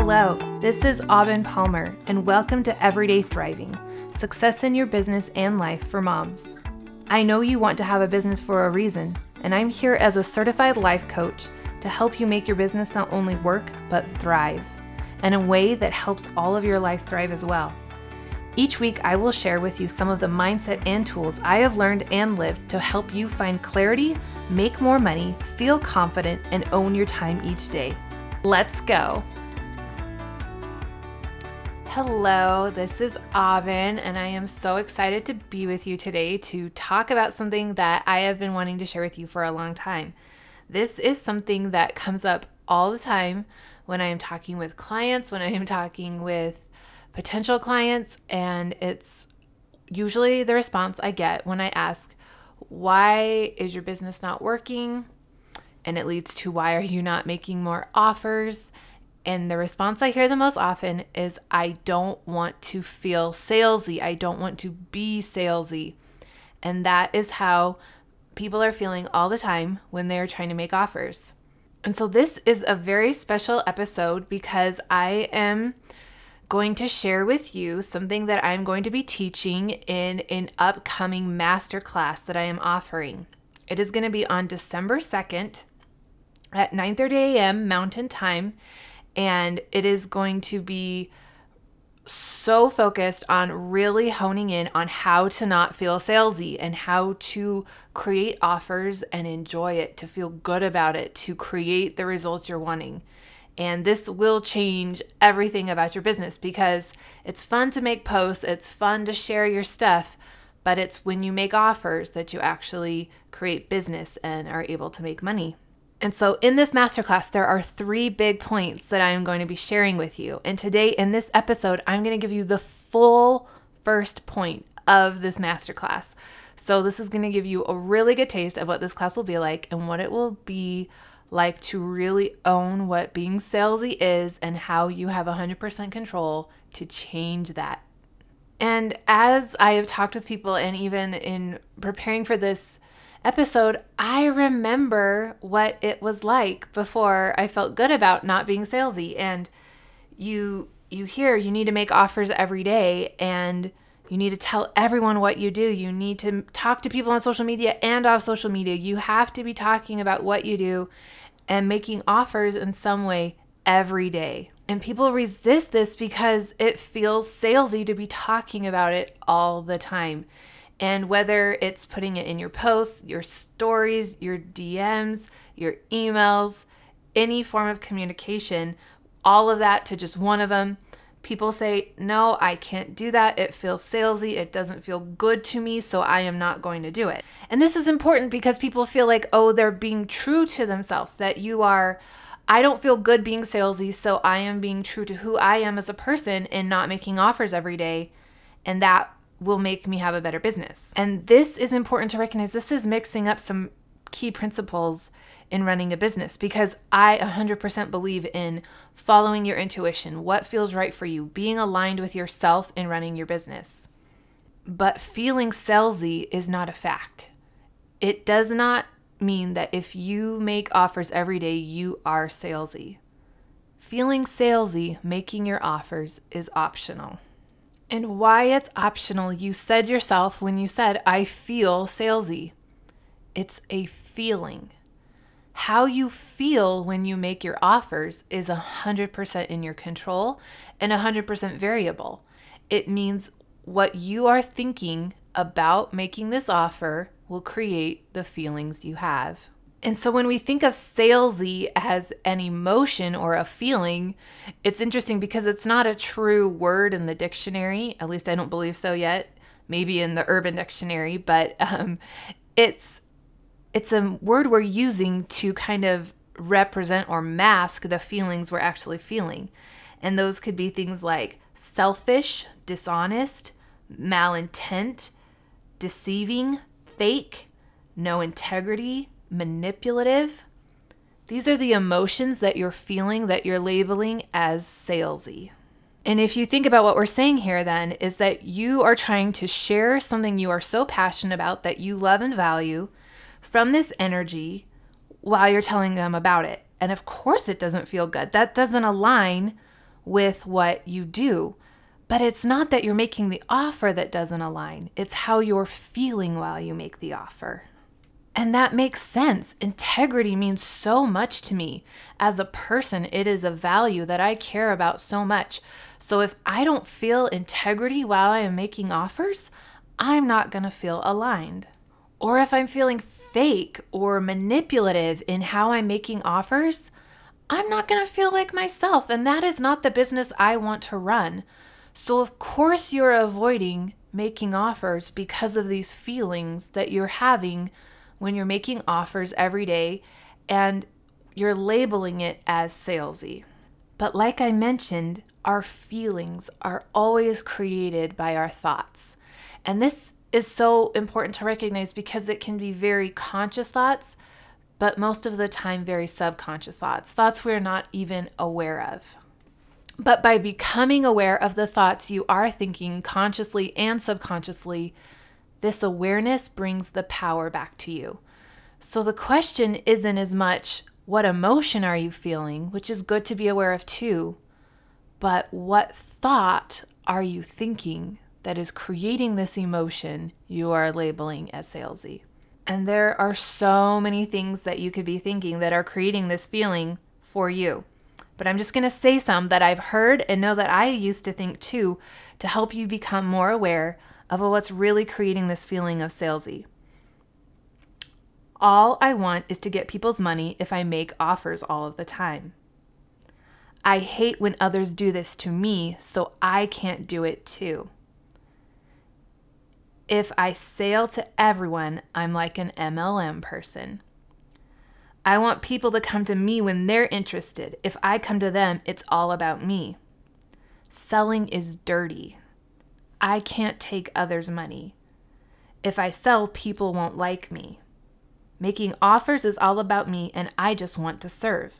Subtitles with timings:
[0.00, 3.76] Hello, this is Aubin Palmer, and welcome to Everyday Thriving
[4.16, 6.56] Success in Your Business and Life for Moms.
[7.10, 10.16] I know you want to have a business for a reason, and I'm here as
[10.16, 11.48] a certified life coach
[11.80, 14.62] to help you make your business not only work, but thrive,
[15.24, 17.74] in a way that helps all of your life thrive as well.
[18.54, 21.76] Each week, I will share with you some of the mindset and tools I have
[21.76, 24.16] learned and lived to help you find clarity,
[24.48, 27.92] make more money, feel confident, and own your time each day.
[28.44, 29.24] Let's go.
[32.00, 36.68] Hello, this is Aubin, and I am so excited to be with you today to
[36.70, 39.74] talk about something that I have been wanting to share with you for a long
[39.74, 40.14] time.
[40.70, 43.46] This is something that comes up all the time
[43.86, 46.60] when I am talking with clients, when I am talking with
[47.14, 49.26] potential clients, and it's
[49.90, 52.14] usually the response I get when I ask,
[52.68, 55.04] Why is your business not working?
[55.84, 58.70] And it leads to, Why are you not making more offers?
[59.28, 64.00] And the response I hear the most often is I don't want to feel salesy.
[64.00, 65.96] I don't want to be salesy.
[66.62, 67.76] And that is how
[68.36, 71.34] people are feeling all the time when they're trying to make offers.
[71.84, 75.74] And so this is a very special episode because I am
[76.48, 81.36] going to share with you something that I'm going to be teaching in an upcoming
[81.36, 83.26] masterclass that I am offering.
[83.66, 85.64] It is going to be on December 2nd
[86.54, 87.68] at 9:30 a.m.
[87.68, 88.54] Mountain Time
[89.18, 91.10] and it is going to be
[92.06, 97.66] so focused on really honing in on how to not feel salesy and how to
[97.94, 102.60] create offers and enjoy it, to feel good about it, to create the results you're
[102.60, 103.02] wanting.
[103.58, 106.92] And this will change everything about your business because
[107.24, 110.16] it's fun to make posts, it's fun to share your stuff,
[110.62, 115.02] but it's when you make offers that you actually create business and are able to
[115.02, 115.56] make money.
[116.00, 119.46] And so, in this masterclass, there are three big points that I am going to
[119.46, 120.40] be sharing with you.
[120.44, 123.48] And today, in this episode, I'm going to give you the full
[123.84, 126.14] first point of this masterclass.
[126.54, 129.16] So, this is going to give you a really good taste of what this class
[129.16, 130.88] will be like and what it will be
[131.30, 136.86] like to really own what being salesy is and how you have 100% control to
[136.86, 137.82] change that.
[138.60, 142.78] And as I have talked with people, and even in preparing for this
[143.28, 149.18] episode, I remember what it was like before I felt good about not being salesy.
[149.18, 149.50] And
[150.16, 153.70] you you hear you need to make offers every day and
[154.08, 155.68] you need to tell everyone what you do.
[155.68, 158.74] You need to talk to people on social media and off social media.
[158.74, 160.88] You have to be talking about what you do
[161.46, 164.50] and making offers in some way every day.
[164.68, 169.76] And people resist this because it feels salesy to be talking about it all the
[169.76, 170.24] time.
[170.80, 176.64] And whether it's putting it in your posts, your stories, your DMs, your emails,
[177.16, 178.76] any form of communication,
[179.24, 180.78] all of that to just one of them,
[181.22, 183.38] people say, No, I can't do that.
[183.38, 184.36] It feels salesy.
[184.36, 185.80] It doesn't feel good to me.
[185.80, 187.24] So I am not going to do it.
[187.50, 191.38] And this is important because people feel like, oh, they're being true to themselves, that
[191.38, 192.00] you are.
[192.50, 195.76] I don't feel good being salesy, so I am being true to who I am
[195.76, 198.10] as a person and not making offers every day.
[198.64, 200.90] And that will make me have a better business.
[200.96, 202.52] And this is important to recognize.
[202.52, 203.70] This is mixing up some
[204.10, 205.10] key principles
[205.50, 208.62] in running a business because I 100% believe in
[208.94, 213.26] following your intuition, what feels right for you, being aligned with yourself in running your
[213.26, 213.88] business.
[214.66, 217.30] But feeling salesy is not a fact.
[218.00, 218.86] It does not
[219.20, 222.98] mean that if you make offers every day, you are salesy.
[223.78, 227.18] Feeling salesy, making your offers, is optional.
[227.90, 232.52] And why it's optional, you said yourself when you said, I feel salesy.
[233.34, 234.70] It's a feeling.
[235.52, 240.38] How you feel when you make your offers is 100% in your control
[240.80, 242.22] and 100% variable.
[242.70, 243.32] It means
[243.64, 249.40] what you are thinking about making this offer will create the feelings you have.
[249.82, 254.16] And so when we think of salesy as an emotion or a feeling,
[254.64, 257.96] it's interesting because it's not a true word in the dictionary.
[258.00, 259.36] At least I don't believe so yet.
[259.68, 261.98] Maybe in the Urban Dictionary, but um,
[262.56, 263.02] it's
[263.74, 268.98] it's a word we're using to kind of represent or mask the feelings we're actually
[268.98, 269.50] feeling.
[270.00, 273.52] And those could be things like selfish, dishonest,
[273.92, 275.10] malintent,
[275.78, 276.60] deceiving,
[276.96, 277.48] fake,
[277.94, 280.44] no integrity, manipulative.
[281.26, 285.50] These are the emotions that you're feeling that you're labeling as salesy.
[286.04, 289.32] And if you think about what we're saying here, then, is that you are trying
[289.32, 292.88] to share something you are so passionate about that you love and value
[293.42, 294.66] from this energy
[295.20, 296.64] while you're telling them about it.
[296.80, 298.32] And of course, it doesn't feel good.
[298.32, 299.58] That doesn't align
[300.04, 301.56] with what you do.
[302.06, 306.38] But it's not that you're making the offer that doesn't align, it's how you're feeling
[306.38, 307.64] while you make the offer.
[308.38, 309.56] And that makes sense.
[309.60, 311.82] Integrity means so much to me.
[312.20, 315.60] As a person, it is a value that I care about so much.
[315.98, 319.50] So if I don't feel integrity while I am making offers,
[319.98, 321.66] I'm not going to feel aligned.
[322.20, 326.92] Or if I'm feeling fake or manipulative in how I'm making offers,
[327.50, 329.10] I'm not going to feel like myself.
[329.10, 331.42] And that is not the business I want to run.
[331.92, 337.72] So, of course, you're avoiding making offers because of these feelings that you're having
[338.18, 340.02] when you're making offers every day
[340.48, 340.86] and
[341.34, 343.44] you're labeling it as salesy.
[343.96, 349.16] But, like I mentioned, our feelings are always created by our thoughts.
[349.64, 354.16] And this is so important to recognize because it can be very conscious thoughts,
[354.78, 359.16] but most of the time, very subconscious thoughts, thoughts we're not even aware of.
[359.98, 364.94] But by becoming aware of the thoughts you are thinking consciously and subconsciously,
[365.60, 368.18] this awareness brings the power back to you.
[368.80, 373.34] So the question isn't as much what emotion are you feeling, which is good to
[373.34, 374.36] be aware of too,
[375.20, 381.66] but what thought are you thinking that is creating this emotion you are labeling as
[381.66, 382.22] salesy?
[382.66, 386.46] And there are so many things that you could be thinking that are creating this
[386.46, 387.84] feeling for you.
[388.36, 391.24] But I'm just going to say some that I've heard and know that I used
[391.24, 391.98] to think too
[392.38, 393.98] to help you become more aware
[394.30, 396.64] of oh, what's really creating this feeling of salesy.
[398.60, 402.04] All I want is to get people's money if I make offers all of the
[402.04, 402.52] time.
[403.84, 407.88] I hate when others do this to me, so I can't do it too.
[410.08, 414.02] If I sale to everyone, I'm like an MLM person.
[415.24, 417.76] I want people to come to me when they're interested.
[417.84, 419.96] If I come to them, it's all about me.
[420.88, 422.37] Selling is dirty.
[423.20, 424.94] I can't take others' money.
[425.82, 427.78] If I sell, people won't like me.
[428.60, 431.74] Making offers is all about me, and I just want to serve.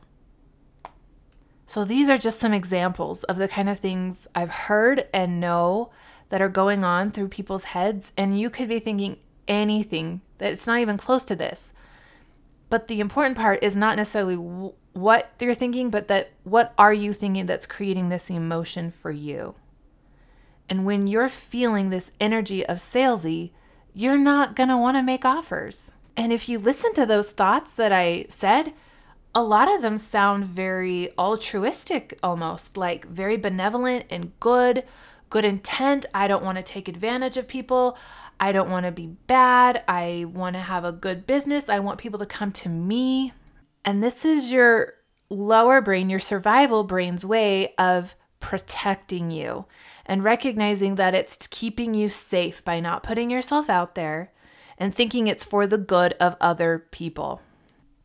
[1.66, 5.90] So, these are just some examples of the kind of things I've heard and know
[6.28, 8.12] that are going on through people's heads.
[8.16, 11.72] And you could be thinking anything that it's not even close to this.
[12.70, 14.36] But the important part is not necessarily
[14.92, 19.54] what you're thinking, but that what are you thinking that's creating this emotion for you?
[20.68, 23.52] And when you're feeling this energy of salesy,
[23.94, 25.90] you're not going to want to make offers.
[26.16, 28.74] And if you listen to those thoughts that I said,
[29.34, 34.84] a lot of them sound very altruistic almost, like very benevolent and good,
[35.30, 36.06] good intent.
[36.14, 37.96] I don't want to take advantage of people.
[38.40, 39.82] I don't want to be bad.
[39.88, 41.68] I want to have a good business.
[41.68, 43.32] I want people to come to me.
[43.84, 44.94] And this is your
[45.30, 49.66] lower brain, your survival brain's way of protecting you
[50.08, 54.32] and recognizing that it's keeping you safe by not putting yourself out there
[54.78, 57.42] and thinking it's for the good of other people.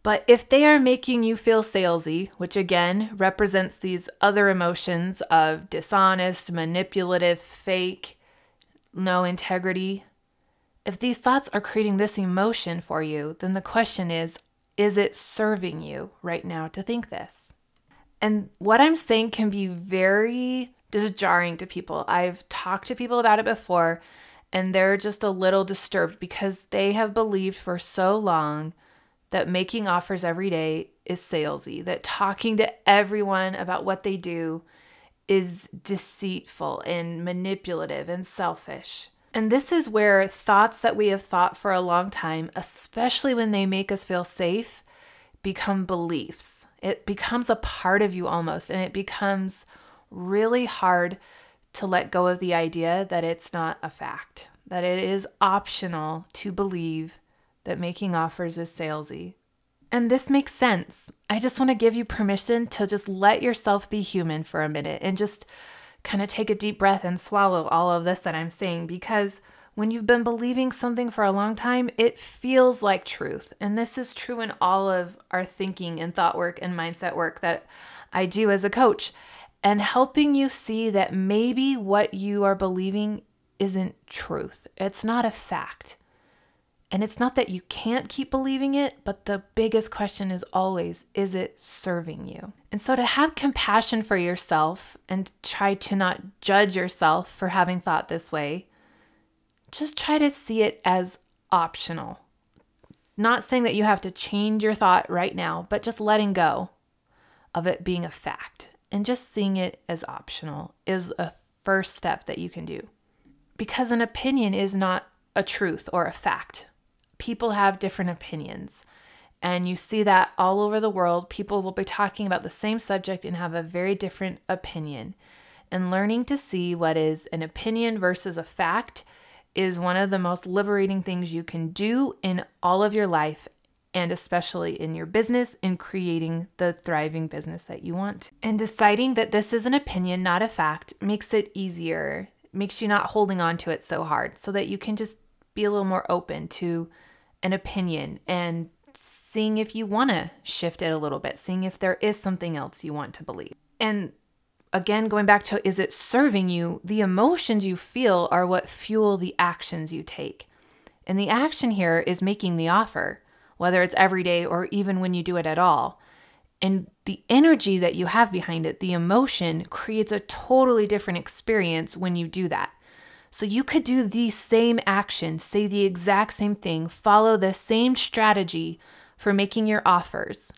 [0.03, 5.69] But if they are making you feel salesy, which again represents these other emotions of
[5.69, 8.19] dishonest, manipulative, fake,
[8.93, 10.03] no integrity,
[10.85, 14.37] if these thoughts are creating this emotion for you, then the question is
[14.75, 17.52] is it serving you right now to think this?
[18.23, 22.05] And what I'm saying can be very disjarring to people.
[22.07, 24.01] I've talked to people about it before,
[24.53, 28.71] and they're just a little disturbed because they have believed for so long
[29.31, 34.61] that making offers every day is salesy, that talking to everyone about what they do
[35.27, 39.09] is deceitful and manipulative and selfish.
[39.33, 43.51] And this is where thoughts that we have thought for a long time, especially when
[43.51, 44.81] they make us feel safe,
[45.41, 46.52] become beliefs.
[46.83, 49.65] It becomes a part of you almost, and it becomes
[50.11, 51.17] really hard
[51.73, 56.27] to let go of the idea that it's not a fact, that it is optional
[56.33, 57.19] to believe
[57.63, 59.35] that making offers is salesy.
[59.93, 61.11] And this makes sense.
[61.29, 64.69] I just want to give you permission to just let yourself be human for a
[64.69, 65.45] minute and just
[66.03, 69.39] kind of take a deep breath and swallow all of this that I'm saying because
[69.75, 73.53] when you've been believing something for a long time, it feels like truth.
[73.59, 77.41] And this is true in all of our thinking and thought work and mindset work
[77.41, 77.65] that
[78.11, 79.11] I do as a coach.
[79.63, 83.21] And helping you see that maybe what you are believing
[83.59, 85.97] isn't truth, it's not a fact.
[86.91, 91.05] And it's not that you can't keep believing it, but the biggest question is always
[91.15, 92.53] is it serving you?
[92.71, 97.79] And so to have compassion for yourself and try to not judge yourself for having
[97.79, 98.67] thought this way,
[99.83, 101.19] just try to see it as
[101.51, 102.17] optional.
[103.17, 106.69] Not saying that you have to change your thought right now, but just letting go
[107.53, 112.27] of it being a fact and just seeing it as optional is a first step
[112.27, 112.87] that you can do.
[113.57, 116.67] Because an opinion is not a truth or a fact.
[117.17, 118.85] People have different opinions.
[119.41, 121.29] And you see that all over the world.
[121.29, 125.13] People will be talking about the same subject and have a very different opinion.
[125.69, 129.03] And learning to see what is an opinion versus a fact
[129.55, 133.47] is one of the most liberating things you can do in all of your life
[133.93, 138.31] and especially in your business in creating the thriving business that you want.
[138.41, 142.87] And deciding that this is an opinion, not a fact, makes it easier, makes you
[142.87, 145.17] not holding on to it so hard so that you can just
[145.53, 146.89] be a little more open to
[147.43, 151.77] an opinion and seeing if you want to shift it a little bit, seeing if
[151.77, 153.55] there is something else you want to believe.
[153.79, 154.11] And
[154.73, 156.81] again, going back to is it serving you?
[156.83, 160.49] The emotions you feel are what fuel the actions you take.
[161.07, 163.21] And the action here is making the offer
[163.57, 165.97] whether it's every day or even when you do it at all.
[166.61, 171.95] And the energy that you have behind it, the emotion, creates a totally different experience
[171.95, 172.71] when you do that.
[173.31, 177.95] So you could do the same action, say the exact same thing, follow the same
[177.95, 178.79] strategy
[179.17, 180.51] for making your offers.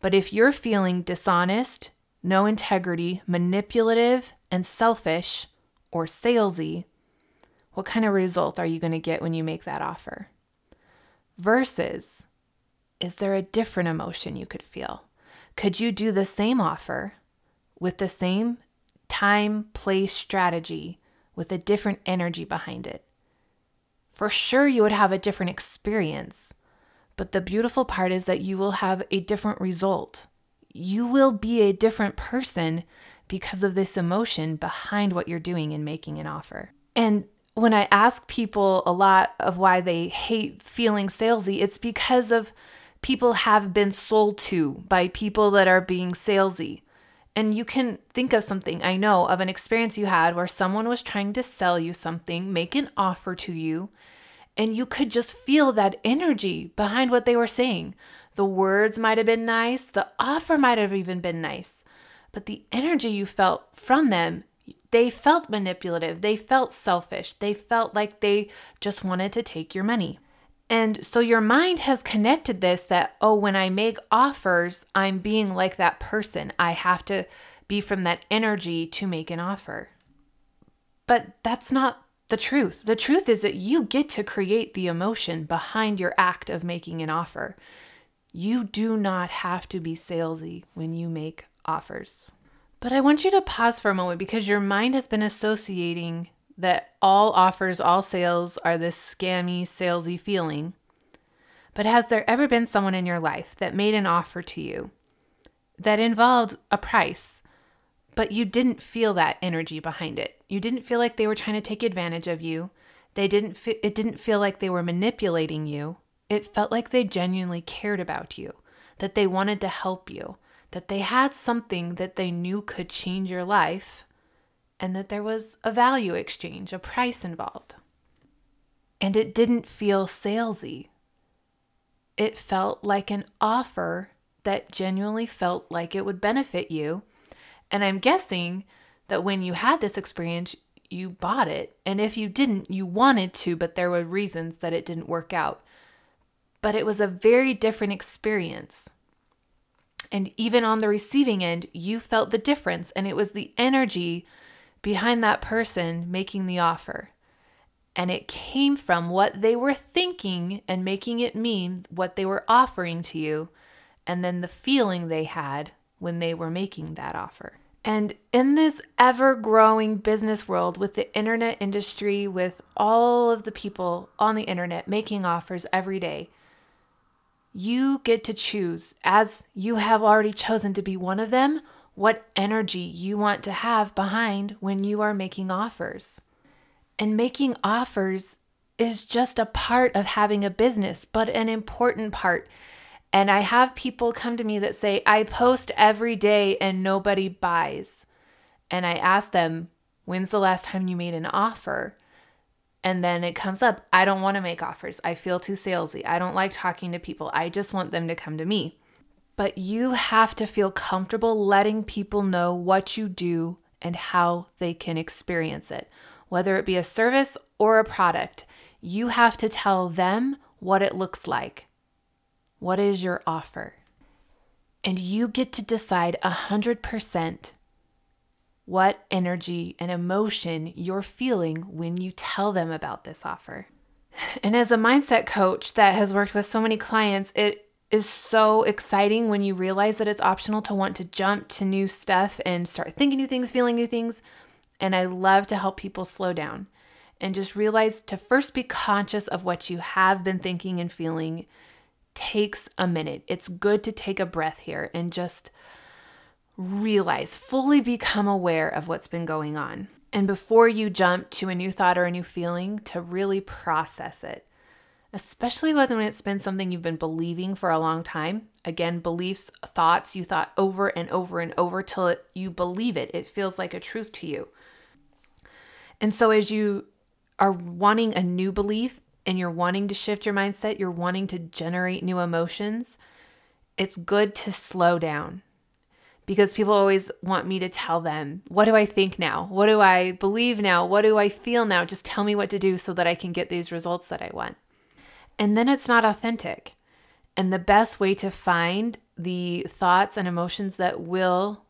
[0.00, 1.90] But if you're feeling dishonest,
[2.26, 5.46] no integrity, manipulative, and selfish,
[5.90, 6.84] or salesy,
[7.72, 10.28] what kind of result are you going to get when you make that offer?
[11.38, 12.22] Versus,
[13.00, 15.04] is there a different emotion you could feel?
[15.56, 17.14] Could you do the same offer
[17.78, 18.58] with the same
[19.08, 20.98] time, place, strategy
[21.34, 23.04] with a different energy behind it?
[24.10, 26.54] For sure, you would have a different experience.
[27.16, 30.26] But the beautiful part is that you will have a different result.
[30.76, 32.84] You will be a different person
[33.28, 36.72] because of this emotion behind what you're doing in making an offer.
[36.94, 42.30] And when I ask people a lot of why they hate feeling salesy, it's because
[42.30, 42.52] of
[43.00, 46.82] people have been sold to by people that are being salesy.
[47.34, 50.88] And you can think of something, I know, of an experience you had where someone
[50.88, 53.90] was trying to sell you something, make an offer to you,
[54.56, 57.94] and you could just feel that energy behind what they were saying.
[58.36, 61.82] The words might have been nice, the offer might have even been nice,
[62.32, 64.44] but the energy you felt from them
[64.90, 66.20] they felt manipulative.
[66.20, 67.34] They felt selfish.
[67.34, 68.48] They felt like they
[68.80, 70.18] just wanted to take your money.
[70.68, 75.54] And so your mind has connected this that, oh, when I make offers, I'm being
[75.54, 76.52] like that person.
[76.58, 77.26] I have to
[77.68, 79.90] be from that energy to make an offer.
[81.06, 82.82] But that's not the truth.
[82.84, 87.00] The truth is that you get to create the emotion behind your act of making
[87.00, 87.56] an offer.
[88.38, 92.30] You do not have to be salesy when you make offers.
[92.80, 96.28] But I want you to pause for a moment because your mind has been associating
[96.58, 100.74] that all offers, all sales are this scammy, salesy feeling.
[101.72, 104.90] But has there ever been someone in your life that made an offer to you
[105.78, 107.40] that involved a price,
[108.14, 110.42] but you didn't feel that energy behind it?
[110.46, 112.68] You didn't feel like they were trying to take advantage of you.
[113.14, 115.96] They didn't fe- it didn't feel like they were manipulating you.
[116.28, 118.52] It felt like they genuinely cared about you,
[118.98, 120.36] that they wanted to help you,
[120.72, 124.04] that they had something that they knew could change your life
[124.78, 127.74] and that there was a value exchange, a price involved.
[129.00, 130.88] And it didn't feel salesy.
[132.16, 134.10] It felt like an offer
[134.44, 137.02] that genuinely felt like it would benefit you.
[137.70, 138.64] And I'm guessing
[139.08, 140.56] that when you had this experience,
[140.88, 141.76] you bought it.
[141.84, 145.32] And if you didn't, you wanted to, but there were reasons that it didn't work
[145.32, 145.62] out.
[146.60, 148.88] But it was a very different experience.
[150.12, 154.26] And even on the receiving end, you felt the difference, and it was the energy
[154.82, 157.10] behind that person making the offer.
[157.96, 162.44] And it came from what they were thinking and making it mean what they were
[162.46, 163.48] offering to you,
[164.06, 167.58] and then the feeling they had when they were making that offer.
[167.84, 173.52] And in this ever growing business world with the internet industry, with all of the
[173.52, 176.28] people on the internet making offers every day,
[177.56, 181.62] you get to choose, as you have already chosen to be one of them,
[181.94, 186.20] what energy you want to have behind when you are making offers.
[186.98, 188.36] And making offers
[188.76, 192.46] is just a part of having a business, but an important part.
[193.10, 197.28] And I have people come to me that say, I post every day and nobody
[197.28, 198.04] buys.
[198.70, 199.70] And I ask them,
[200.04, 201.96] When's the last time you made an offer?
[202.86, 205.00] And then it comes up I don't want to make offers.
[205.02, 206.06] I feel too salesy.
[206.06, 207.32] I don't like talking to people.
[207.34, 208.78] I just want them to come to me.
[209.34, 214.72] But you have to feel comfortable letting people know what you do and how they
[214.72, 215.90] can experience it.
[216.28, 218.46] Whether it be a service or a product,
[218.80, 221.66] you have to tell them what it looks like.
[222.60, 223.74] What is your offer?
[224.84, 227.50] And you get to decide 100%
[228.66, 233.66] what energy and emotion you're feeling when you tell them about this offer.
[234.42, 238.64] And as a mindset coach that has worked with so many clients, it is so
[238.64, 242.68] exciting when you realize that it's optional to want to jump to new stuff and
[242.68, 244.20] start thinking new things, feeling new things.
[244.80, 246.66] And I love to help people slow down
[247.20, 251.46] and just realize to first be conscious of what you have been thinking and feeling
[252.14, 253.22] takes a minute.
[253.28, 255.50] It's good to take a breath here and just
[256.56, 259.88] realize, fully become aware of what's been going on.
[260.12, 264.24] And before you jump to a new thought or a new feeling, to really process
[264.24, 264.46] it,
[265.12, 268.48] especially when it's been something you've been believing for a long time.
[268.64, 273.10] Again, beliefs, thoughts you thought over and over and over till it, you believe it.
[273.12, 274.48] It feels like a truth to you.
[276.00, 276.86] And so, as you
[277.38, 281.38] are wanting a new belief and you're wanting to shift your mindset, you're wanting to
[281.38, 282.96] generate new emotions,
[283.76, 285.42] it's good to slow down
[286.26, 289.46] because people always want me to tell them, what do I think now?
[289.48, 290.84] What do I believe now?
[290.84, 291.84] What do I feel now?
[291.84, 294.30] Just tell me what to do so that I can get these results that I
[294.34, 294.56] want.
[295.38, 296.74] And then it's not authentic.
[297.36, 301.62] And the best way to find the thoughts and emotions that will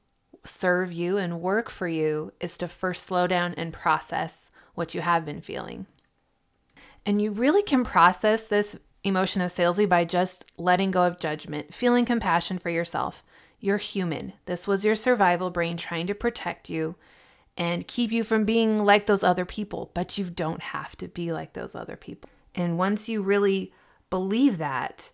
[0.44, 5.00] serve you and work for you is to first slow down and process what you
[5.00, 5.86] have been feeling.
[7.04, 11.74] And you really can process this emotion of salesy by just letting go of judgment,
[11.74, 13.24] feeling compassion for yourself.
[13.60, 14.34] You're human.
[14.44, 16.96] This was your survival brain trying to protect you
[17.56, 21.32] and keep you from being like those other people, but you don't have to be
[21.32, 22.28] like those other people.
[22.54, 23.72] And once you really
[24.10, 25.10] believe that,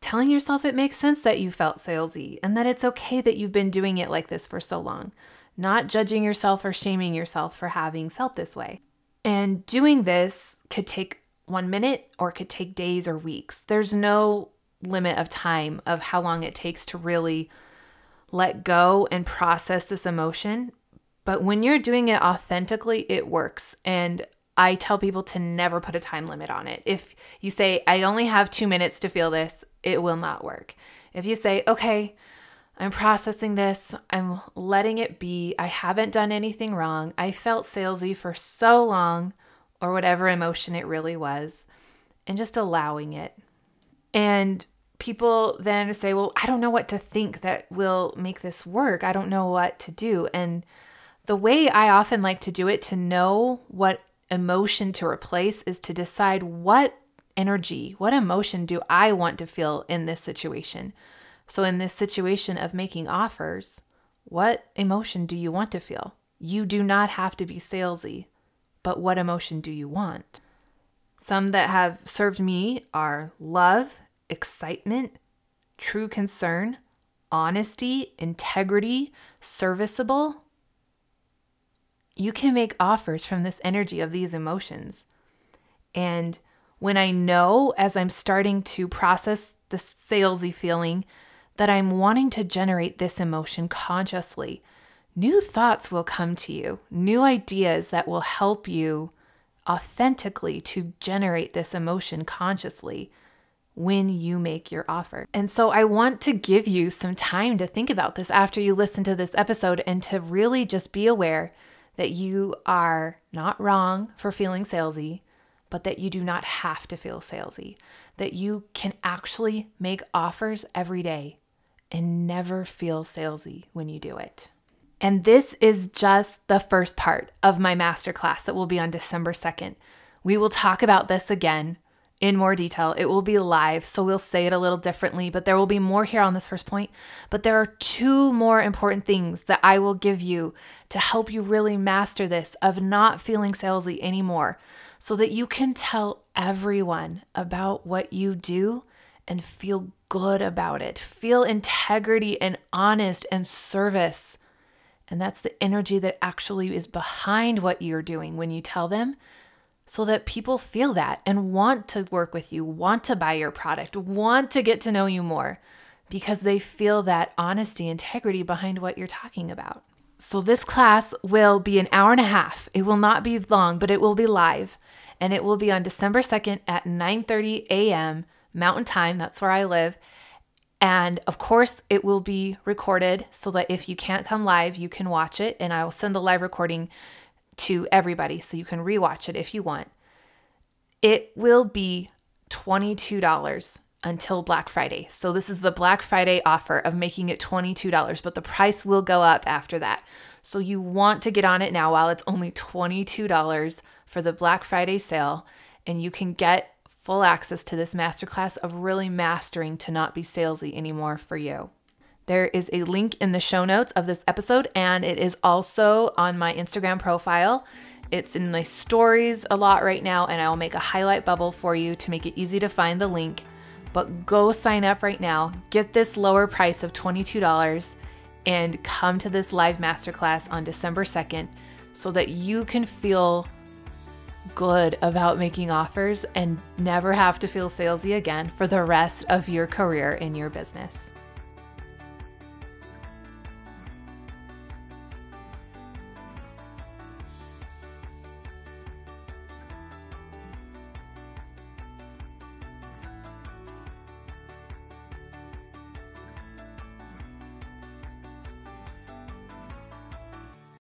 [0.00, 3.52] telling yourself it makes sense that you felt salesy and that it's okay that you've
[3.52, 5.12] been doing it like this for so long,
[5.56, 8.82] not judging yourself or shaming yourself for having felt this way.
[9.24, 13.62] And doing this could take one minute or could take days or weeks.
[13.66, 14.50] There's no
[14.86, 17.50] limit of time of how long it takes to really
[18.30, 20.72] let go and process this emotion.
[21.24, 23.76] But when you're doing it authentically, it works.
[23.84, 26.82] And I tell people to never put a time limit on it.
[26.84, 30.74] If you say, I only have two minutes to feel this, it will not work.
[31.12, 32.14] If you say, okay,
[32.76, 38.16] I'm processing this, I'm letting it be, I haven't done anything wrong, I felt salesy
[38.16, 39.32] for so long,
[39.80, 41.66] or whatever emotion it really was,
[42.26, 43.36] and just allowing it.
[44.12, 44.64] And
[45.04, 49.04] people then say, Well, I don't know what to think that will make this work.
[49.04, 50.28] I don't know what to do.
[50.32, 50.64] And
[51.26, 55.78] the way I often like to do it to know what emotion to replace is
[55.80, 56.98] to decide what
[57.36, 60.94] energy, what emotion do I want to feel in this situation?
[61.46, 63.82] So, in this situation of making offers,
[64.24, 66.14] what emotion do you want to feel?
[66.38, 68.26] You do not have to be salesy,
[68.82, 70.40] but what emotion do you want?
[71.18, 75.18] Some that have served me are love, excitement,
[75.78, 76.78] true concern,
[77.30, 80.42] honesty, integrity, serviceable.
[82.16, 85.04] You can make offers from this energy of these emotions.
[85.94, 86.38] And
[86.78, 91.04] when I know as I'm starting to process the salesy feeling
[91.56, 94.62] that I'm wanting to generate this emotion consciously,
[95.16, 99.10] new thoughts will come to you, new ideas that will help you
[99.68, 103.10] authentically to generate this emotion consciously
[103.74, 105.26] when you make your offer.
[105.34, 108.74] And so I want to give you some time to think about this after you
[108.74, 111.52] listen to this episode and to really just be aware
[111.96, 115.20] that you are not wrong for feeling salesy,
[115.70, 117.76] but that you do not have to feel salesy,
[118.16, 121.38] that you can actually make offers every day
[121.90, 124.48] and never feel salesy when you do it.
[125.00, 129.32] And this is just the first part of my masterclass that will be on December
[129.32, 129.74] 2nd.
[130.22, 131.76] We will talk about this again
[132.24, 132.94] in more detail.
[132.96, 135.78] It will be live, so we'll say it a little differently, but there will be
[135.78, 136.90] more here on this first point.
[137.28, 140.54] But there are two more important things that I will give you
[140.88, 144.58] to help you really master this of not feeling salesy anymore
[144.98, 148.84] so that you can tell everyone about what you do
[149.28, 150.98] and feel good about it.
[150.98, 154.38] Feel integrity and honest and service.
[155.08, 159.16] And that's the energy that actually is behind what you're doing when you tell them
[159.86, 163.50] so that people feel that and want to work with you, want to buy your
[163.50, 165.60] product, want to get to know you more
[166.08, 169.84] because they feel that honesty, integrity behind what you're talking about.
[170.18, 172.68] So this class will be an hour and a half.
[172.72, 174.78] It will not be long, but it will be live
[175.20, 178.24] and it will be on December 2nd at 9:30 a.m.
[178.52, 179.96] Mountain Time, that's where I live.
[180.80, 184.88] And of course, it will be recorded so that if you can't come live, you
[184.88, 186.90] can watch it and I will send the live recording
[187.56, 189.88] to everybody so you can rewatch it if you want.
[191.02, 192.10] It will be
[192.50, 193.78] $22.
[194.04, 195.06] until Black Friday.
[195.08, 199.00] So this is the Black Friday offer of making it $22, but the price will
[199.00, 200.04] go up after that.
[200.42, 204.62] So you want to get on it now while it's only $22 for the Black
[204.62, 205.46] Friday sale
[205.86, 210.22] and you can get full access to this masterclass of really mastering to not be
[210.22, 211.70] salesy anymore for you.
[212.26, 216.14] There is a link in the show notes of this episode, and it is also
[216.16, 217.66] on my Instagram profile.
[218.10, 221.76] It's in my stories a lot right now, and I'll make a highlight bubble for
[221.76, 223.42] you to make it easy to find the link.
[223.92, 227.88] But go sign up right now, get this lower price of $22,
[228.46, 231.48] and come to this live masterclass on December 2nd
[231.92, 233.46] so that you can feel
[234.54, 239.48] good about making offers and never have to feel salesy again for the rest of
[239.48, 240.96] your career in your business.